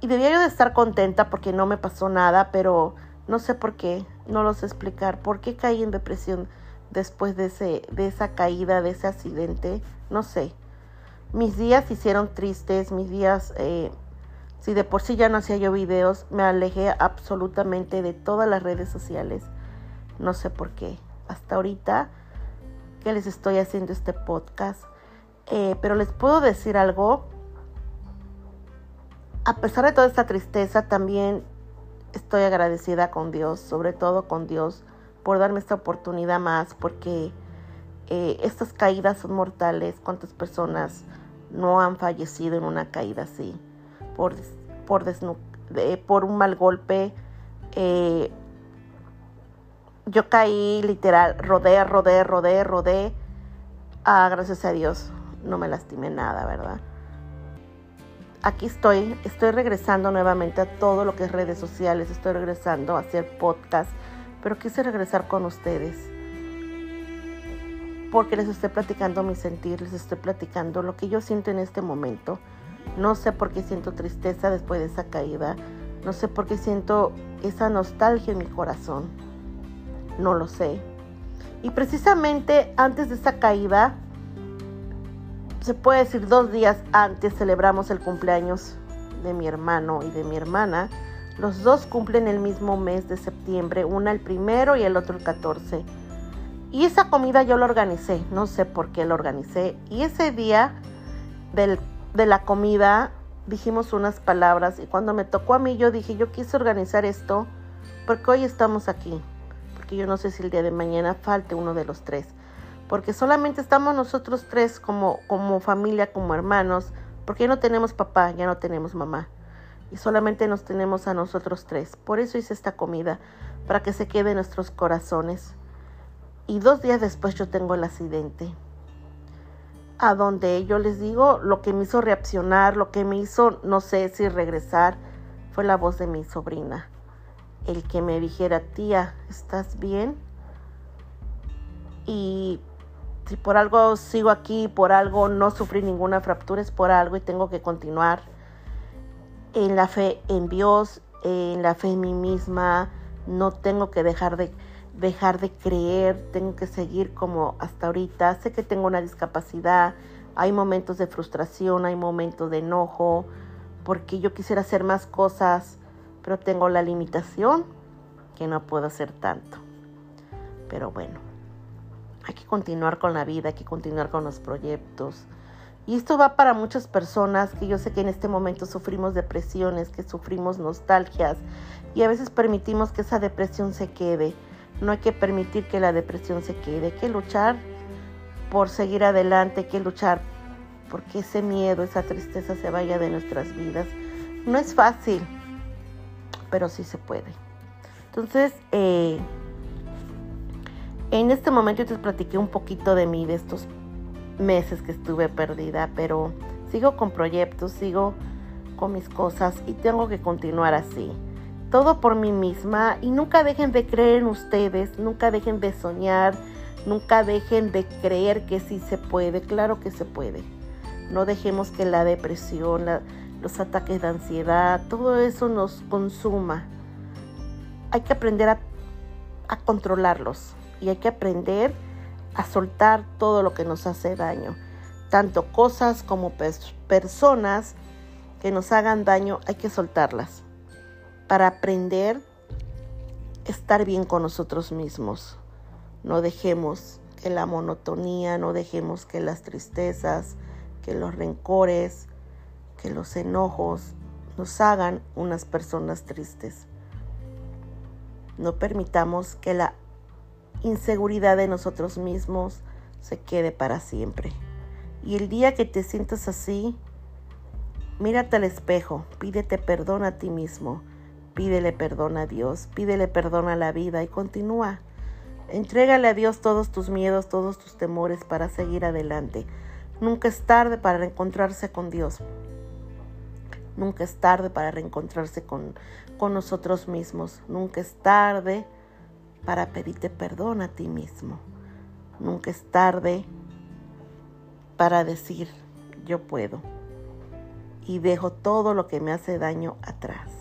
y 0.00 0.06
debía 0.06 0.30
yo 0.30 0.40
de 0.40 0.46
estar 0.46 0.72
contenta 0.74 1.30
porque 1.30 1.52
no 1.52 1.66
me 1.66 1.78
pasó 1.78 2.08
nada, 2.08 2.50
pero 2.52 2.94
no 3.26 3.38
sé 3.38 3.54
por 3.54 3.74
qué, 3.74 4.04
no 4.26 4.42
lo 4.42 4.54
sé 4.54 4.66
explicar. 4.66 5.20
¿Por 5.20 5.40
qué 5.40 5.56
caí 5.56 5.82
en 5.82 5.90
depresión 5.90 6.46
después 6.90 7.36
de, 7.36 7.46
ese, 7.46 7.82
de 7.90 8.06
esa 8.06 8.34
caída, 8.34 8.82
de 8.82 8.90
ese 8.90 9.06
accidente? 9.06 9.82
No 10.10 10.22
sé. 10.22 10.52
Mis 11.32 11.56
días 11.56 11.86
se 11.86 11.94
hicieron 11.94 12.34
tristes, 12.34 12.92
mis 12.92 13.10
días, 13.10 13.54
eh, 13.56 13.90
si 14.60 14.74
de 14.74 14.84
por 14.84 15.00
sí 15.00 15.16
ya 15.16 15.28
no 15.28 15.38
hacía 15.38 15.56
yo 15.56 15.72
videos, 15.72 16.26
me 16.30 16.42
alejé 16.42 16.94
absolutamente 16.98 18.02
de 18.02 18.12
todas 18.12 18.48
las 18.48 18.62
redes 18.62 18.90
sociales. 18.90 19.42
No 20.18 20.34
sé 20.34 20.50
por 20.50 20.70
qué. 20.70 20.98
Hasta 21.28 21.56
ahorita 21.56 22.10
que 23.06 23.12
les 23.12 23.28
estoy 23.28 23.58
haciendo 23.58 23.92
este 23.92 24.12
podcast. 24.12 24.82
Eh, 25.52 25.76
pero 25.80 25.94
les 25.94 26.08
puedo 26.08 26.40
decir 26.40 26.76
algo. 26.76 27.26
A 29.44 29.58
pesar 29.58 29.84
de 29.84 29.92
toda 29.92 30.08
esta 30.08 30.26
tristeza, 30.26 30.88
también 30.88 31.44
estoy 32.14 32.42
agradecida 32.42 33.12
con 33.12 33.30
Dios, 33.30 33.60
sobre 33.60 33.92
todo 33.92 34.26
con 34.26 34.48
Dios, 34.48 34.82
por 35.22 35.38
darme 35.38 35.60
esta 35.60 35.76
oportunidad 35.76 36.40
más, 36.40 36.74
porque 36.74 37.30
eh, 38.08 38.38
estas 38.42 38.72
caídas 38.72 39.18
son 39.18 39.34
mortales. 39.34 39.94
¿Cuántas 40.02 40.32
personas 40.32 41.04
no 41.52 41.80
han 41.80 41.98
fallecido 41.98 42.56
en 42.56 42.64
una 42.64 42.90
caída 42.90 43.22
así? 43.22 43.56
Por, 44.16 44.34
por, 44.84 46.24
un 46.24 46.36
mal 46.36 46.56
golpe. 46.56 47.14
Eh, 47.76 48.32
yo 50.06 50.28
caí 50.28 50.82
literal, 50.82 51.36
rodé, 51.38 51.82
rodé, 51.84 52.22
rodé, 52.22 52.62
rodé. 52.64 53.12
Ah, 54.04 54.28
gracias 54.30 54.64
a 54.64 54.72
Dios, 54.72 55.10
no 55.44 55.58
me 55.58 55.66
lastimé 55.66 56.10
nada, 56.10 56.46
¿verdad? 56.46 56.80
Aquí 58.42 58.66
estoy, 58.66 59.18
estoy 59.24 59.50
regresando 59.50 60.12
nuevamente 60.12 60.60
a 60.60 60.78
todo 60.78 61.04
lo 61.04 61.16
que 61.16 61.24
es 61.24 61.32
redes 61.32 61.58
sociales, 61.58 62.08
estoy 62.10 62.34
regresando 62.34 62.96
a 62.96 63.00
hacer 63.00 63.36
podcast, 63.38 63.90
pero 64.42 64.56
quise 64.56 64.84
regresar 64.84 65.26
con 65.26 65.44
ustedes. 65.44 65.96
Porque 68.12 68.36
les 68.36 68.48
estoy 68.48 68.68
platicando 68.68 69.24
mi 69.24 69.34
sentir, 69.34 69.82
les 69.82 69.92
estoy 69.92 70.18
platicando 70.18 70.82
lo 70.82 70.96
que 70.96 71.08
yo 71.08 71.20
siento 71.20 71.50
en 71.50 71.58
este 71.58 71.82
momento. 71.82 72.38
No 72.96 73.16
sé 73.16 73.32
por 73.32 73.50
qué 73.50 73.64
siento 73.64 73.92
tristeza 73.92 74.50
después 74.50 74.78
de 74.78 74.86
esa 74.86 75.04
caída. 75.04 75.56
No 76.04 76.12
sé 76.12 76.28
por 76.28 76.46
qué 76.46 76.56
siento 76.56 77.10
esa 77.42 77.68
nostalgia 77.68 78.32
en 78.32 78.38
mi 78.38 78.46
corazón. 78.46 79.10
No 80.18 80.34
lo 80.34 80.48
sé. 80.48 80.80
Y 81.62 81.70
precisamente 81.70 82.72
antes 82.76 83.08
de 83.08 83.16
esa 83.16 83.38
caída, 83.38 83.94
se 85.60 85.74
puede 85.74 86.04
decir 86.04 86.28
dos 86.28 86.52
días 86.52 86.76
antes, 86.92 87.34
celebramos 87.34 87.90
el 87.90 87.98
cumpleaños 87.98 88.76
de 89.22 89.34
mi 89.34 89.48
hermano 89.48 90.00
y 90.02 90.10
de 90.10 90.22
mi 90.22 90.36
hermana. 90.36 90.88
Los 91.38 91.62
dos 91.62 91.86
cumplen 91.86 92.28
el 92.28 92.38
mismo 92.38 92.76
mes 92.76 93.08
de 93.08 93.16
septiembre, 93.16 93.84
una 93.84 94.12
el 94.12 94.20
primero 94.20 94.76
y 94.76 94.84
el 94.84 94.96
otro 94.96 95.16
el 95.16 95.24
14. 95.24 95.84
Y 96.70 96.84
esa 96.84 97.10
comida 97.10 97.42
yo 97.42 97.56
la 97.56 97.64
organicé, 97.66 98.22
no 98.30 98.46
sé 98.46 98.64
por 98.64 98.88
qué 98.90 99.04
la 99.04 99.14
organicé. 99.14 99.76
Y 99.90 100.02
ese 100.02 100.30
día 100.30 100.74
de 101.52 102.26
la 102.26 102.42
comida 102.42 103.10
dijimos 103.46 103.92
unas 103.92 104.20
palabras 104.20 104.78
y 104.78 104.86
cuando 104.86 105.14
me 105.14 105.24
tocó 105.24 105.54
a 105.54 105.58
mí 105.58 105.76
yo 105.76 105.90
dije, 105.90 106.16
yo 106.16 106.32
quise 106.32 106.56
organizar 106.56 107.04
esto 107.04 107.46
porque 108.06 108.30
hoy 108.30 108.44
estamos 108.44 108.88
aquí, 108.88 109.20
porque 109.86 109.98
yo 109.98 110.08
no 110.08 110.16
sé 110.16 110.32
si 110.32 110.42
el 110.42 110.50
día 110.50 110.64
de 110.64 110.72
mañana 110.72 111.14
falte 111.14 111.54
uno 111.54 111.72
de 111.72 111.84
los 111.84 112.02
tres, 112.02 112.26
porque 112.88 113.12
solamente 113.12 113.60
estamos 113.60 113.94
nosotros 113.94 114.46
tres 114.50 114.80
como, 114.80 115.20
como 115.28 115.60
familia, 115.60 116.12
como 116.12 116.34
hermanos, 116.34 116.92
porque 117.24 117.44
ya 117.44 117.48
no 117.48 117.60
tenemos 117.60 117.92
papá, 117.92 118.32
ya 118.32 118.46
no 118.46 118.56
tenemos 118.56 118.96
mamá 118.96 119.28
y 119.92 119.96
solamente 119.96 120.48
nos 120.48 120.64
tenemos 120.64 121.06
a 121.06 121.14
nosotros 121.14 121.66
tres. 121.66 121.94
Por 121.94 122.18
eso 122.18 122.36
hice 122.36 122.52
esta 122.52 122.72
comida, 122.72 123.20
para 123.68 123.84
que 123.84 123.92
se 123.92 124.08
quede 124.08 124.30
en 124.30 124.36
nuestros 124.36 124.72
corazones. 124.72 125.54
Y 126.48 126.58
dos 126.58 126.82
días 126.82 127.00
después 127.00 127.36
yo 127.36 127.48
tengo 127.48 127.76
el 127.76 127.84
accidente 127.84 128.52
a 129.98 130.16
donde 130.16 130.66
yo 130.66 130.80
les 130.80 130.98
digo 130.98 131.38
lo 131.38 131.62
que 131.62 131.72
me 131.72 131.84
hizo 131.84 132.00
reaccionar, 132.00 132.76
lo 132.76 132.90
que 132.90 133.04
me 133.04 133.18
hizo, 133.18 133.60
no 133.62 133.80
sé 133.80 134.08
si 134.08 134.28
regresar, 134.28 134.96
fue 135.52 135.62
la 135.62 135.76
voz 135.76 135.96
de 135.98 136.08
mi 136.08 136.24
sobrina. 136.24 136.90
El 137.66 137.82
que 137.82 138.02
me 138.02 138.20
dijera, 138.20 138.60
tía, 138.60 139.14
¿estás 139.28 139.78
bien? 139.78 140.16
Y 142.06 142.60
si 143.26 143.36
por 143.36 143.56
algo 143.56 143.96
sigo 143.96 144.30
aquí, 144.30 144.68
por 144.68 144.92
algo 144.92 145.28
no 145.28 145.50
sufrí 145.50 145.82
ninguna 145.82 146.20
fractura, 146.20 146.62
es 146.62 146.70
por 146.70 146.90
algo 146.90 147.16
y 147.16 147.20
tengo 147.20 147.50
que 147.50 147.60
continuar 147.60 148.22
en 149.54 149.74
la 149.74 149.88
fe 149.88 150.20
en 150.28 150.48
Dios, 150.48 151.00
en 151.24 151.62
la 151.62 151.74
fe 151.74 151.88
en 151.88 152.00
mí 152.00 152.14
misma. 152.14 152.90
No 153.26 153.50
tengo 153.50 153.90
que 153.90 154.04
dejar 154.04 154.36
de 154.36 154.52
dejar 154.96 155.40
de 155.40 155.50
creer, 155.50 156.30
tengo 156.32 156.56
que 156.56 156.66
seguir 156.66 157.12
como 157.14 157.56
hasta 157.58 157.86
ahorita. 157.86 158.34
Sé 158.40 158.52
que 158.52 158.62
tengo 158.62 158.86
una 158.86 159.00
discapacidad, 159.00 159.94
hay 160.34 160.52
momentos 160.52 160.98
de 160.98 161.06
frustración, 161.06 161.84
hay 161.84 161.96
momentos 161.96 162.50
de 162.50 162.58
enojo, 162.58 163.26
porque 163.84 164.20
yo 164.20 164.32
quisiera 164.34 164.62
hacer 164.62 164.84
más 164.84 165.06
cosas, 165.06 165.78
pero 166.26 166.38
tengo 166.38 166.68
la 166.68 166.82
limitación 166.82 167.64
que 168.34 168.46
no 168.46 168.66
puedo 168.66 168.84
hacer 168.84 169.10
tanto. 169.12 169.56
Pero 170.68 170.90
bueno, 170.90 171.18
hay 172.24 172.34
que 172.34 172.44
continuar 172.44 172.98
con 172.98 173.14
la 173.14 173.24
vida, 173.24 173.48
hay 173.48 173.54
que 173.54 173.64
continuar 173.64 174.10
con 174.10 174.24
los 174.24 174.38
proyectos. 174.38 175.24
Y 175.86 175.96
esto 175.96 176.18
va 176.18 176.36
para 176.36 176.52
muchas 176.52 176.86
personas 176.86 177.54
que 177.54 177.66
yo 177.66 177.78
sé 177.78 177.92
que 177.92 178.02
en 178.02 178.08
este 178.08 178.28
momento 178.28 178.66
sufrimos 178.66 179.14
depresiones, 179.14 179.88
que 179.88 180.02
sufrimos 180.02 180.58
nostalgias 180.58 181.38
y 181.94 182.02
a 182.02 182.08
veces 182.08 182.28
permitimos 182.28 182.92
que 182.92 183.00
esa 183.00 183.18
depresión 183.18 183.72
se 183.72 183.90
quede 183.90 184.34
no 184.80 184.92
hay 184.92 184.98
que 184.98 185.12
permitir 185.12 185.66
que 185.66 185.80
la 185.80 185.92
depresión 185.92 186.42
se 186.42 186.54
quede, 186.56 186.86
hay 186.86 186.92
que 186.92 187.08
luchar 187.08 187.56
por 188.50 188.68
seguir 188.68 189.04
adelante, 189.04 189.62
hay 189.62 189.66
que 189.68 189.80
luchar 189.80 190.20
porque 190.90 191.20
ese 191.20 191.42
miedo, 191.42 191.82
esa 191.82 192.02
tristeza 192.02 192.54
se 192.56 192.70
vaya 192.70 192.98
de 192.98 193.10
nuestras 193.10 193.54
vidas. 193.56 193.86
No 194.44 194.58
es 194.58 194.74
fácil, 194.74 195.26
pero 196.50 196.68
sí 196.68 196.84
se 196.84 196.98
puede. 196.98 197.32
Entonces, 198.06 198.54
eh, 198.72 199.18
en 201.10 201.30
este 201.30 201.50
momento 201.50 201.82
yo 201.82 201.88
te 201.88 201.98
platiqué 201.98 202.38
un 202.38 202.48
poquito 202.48 202.94
de 202.94 203.06
mí, 203.06 203.26
de 203.26 203.34
estos 203.34 203.66
meses 204.38 204.82
que 204.82 204.92
estuve 204.92 205.28
perdida, 205.28 205.90
pero 205.94 206.32
sigo 206.70 206.96
con 206.96 207.10
proyectos, 207.10 207.72
sigo 207.72 208.14
con 208.76 208.92
mis 208.92 209.08
cosas 209.08 209.62
y 209.66 209.72
tengo 209.72 210.08
que 210.08 210.20
continuar 210.20 210.74
así 210.74 211.12
todo 211.70 212.00
por 212.00 212.14
mí 212.14 212.32
misma 212.32 212.98
y 213.00 213.10
nunca 213.10 213.44
dejen 213.44 213.72
de 213.72 213.86
creer 213.86 214.18
en 214.18 214.26
ustedes, 214.26 214.98
nunca 214.98 215.30
dejen 215.30 215.60
de 215.60 215.72
soñar, 215.72 216.34
nunca 216.86 217.24
dejen 217.24 217.72
de 217.72 217.84
creer 218.00 218.46
que 218.46 218.60
sí 218.60 218.80
se 218.80 218.98
puede, 218.98 219.40
claro 219.40 219.80
que 219.80 219.90
se 219.90 220.04
puede. 220.04 220.42
No 221.10 221.24
dejemos 221.24 221.70
que 221.70 221.84
la 221.84 222.04
depresión, 222.04 222.86
los 223.40 223.60
ataques 223.60 224.02
de 224.02 224.08
ansiedad, 224.08 224.80
todo 224.88 225.20
eso 225.20 225.48
nos 225.48 225.82
consuma. 225.88 226.66
Hay 227.90 228.00
que 228.02 228.12
aprender 228.12 228.48
a, 228.48 228.58
a 229.48 229.56
controlarlos 229.58 230.54
y 230.80 230.88
hay 230.88 230.96
que 230.96 231.08
aprender 231.08 231.74
a 232.34 232.44
soltar 232.44 233.04
todo 233.18 233.42
lo 233.42 233.54
que 233.54 233.64
nos 233.64 233.86
hace 233.86 234.14
daño, 234.14 234.56
tanto 235.10 235.50
cosas 235.52 236.02
como 236.02 236.32
personas 236.86 237.74
que 238.40 238.50
nos 238.50 238.72
hagan 238.72 239.04
daño, 239.04 239.40
hay 239.46 239.54
que 239.54 239.70
soltarlas 239.70 240.42
para 241.26 241.46
aprender 241.46 242.20
a 243.46 243.50
estar 243.50 243.84
bien 243.84 244.04
con 244.04 244.22
nosotros 244.22 244.72
mismos. 244.72 245.38
No 246.04 246.20
dejemos 246.20 247.00
que 247.22 247.30
la 247.30 247.46
monotonía, 247.46 248.38
no 248.38 248.52
dejemos 248.52 249.06
que 249.06 249.20
las 249.20 249.42
tristezas, 249.42 250.36
que 250.82 250.94
los 250.94 251.14
rencores, 251.14 252.06
que 252.86 252.94
los 252.94 253.16
enojos 253.16 253.94
nos 254.38 254.60
hagan 254.60 255.02
unas 255.16 255.44
personas 255.44 256.04
tristes. 256.04 256.66
No 258.38 258.60
permitamos 258.60 259.34
que 259.34 259.54
la 259.54 259.74
inseguridad 260.62 261.36
de 261.36 261.48
nosotros 261.48 261.98
mismos 261.98 262.60
se 263.00 263.18
quede 263.18 263.50
para 263.50 263.80
siempre. 263.80 264.32
Y 265.02 265.16
el 265.16 265.28
día 265.28 265.56
que 265.56 265.64
te 265.64 265.82
sientas 265.82 266.28
así, 266.28 266.76
mírate 267.98 268.36
al 268.36 268.44
espejo, 268.44 269.04
pídete 269.18 269.58
perdón 269.58 270.04
a 270.04 270.18
ti 270.18 270.30
mismo 270.30 270.82
Pídele 271.34 271.72
perdón 271.72 272.16
a 272.16 272.26
Dios, 272.26 272.68
pídele 272.74 273.08
perdón 273.08 273.48
a 273.48 273.56
la 273.56 273.72
vida 273.72 274.04
y 274.04 274.06
continúa. 274.06 274.78
Entrégale 275.48 276.08
a 276.08 276.14
Dios 276.14 276.40
todos 276.40 276.70
tus 276.70 276.88
miedos, 276.88 277.28
todos 277.28 277.58
tus 277.58 277.76
temores 277.76 278.24
para 278.24 278.48
seguir 278.48 278.86
adelante. 278.86 279.44
Nunca 280.00 280.28
es 280.28 280.40
tarde 280.42 280.78
para 280.78 280.96
reencontrarse 280.96 281.70
con 281.70 281.90
Dios. 281.90 282.20
Nunca 283.76 284.04
es 284.04 284.16
tarde 284.16 284.50
para 284.50 284.70
reencontrarse 284.70 285.44
con, 285.44 285.74
con 286.18 286.34
nosotros 286.34 286.88
mismos. 286.88 287.40
Nunca 287.48 287.80
es 287.80 287.94
tarde 288.02 288.66
para 289.44 289.72
pedirte 289.72 290.10
perdón 290.10 290.62
a 290.62 290.68
ti 290.68 290.88
mismo. 290.88 291.38
Nunca 292.18 292.50
es 292.50 292.70
tarde 292.70 293.24
para 294.76 295.04
decir 295.04 295.48
yo 296.04 296.22
puedo 296.22 296.60
y 297.86 297.98
dejo 297.98 298.32
todo 298.32 298.74
lo 298.74 298.88
que 298.88 299.00
me 299.00 299.12
hace 299.12 299.38
daño 299.38 299.76
atrás. 299.82 300.35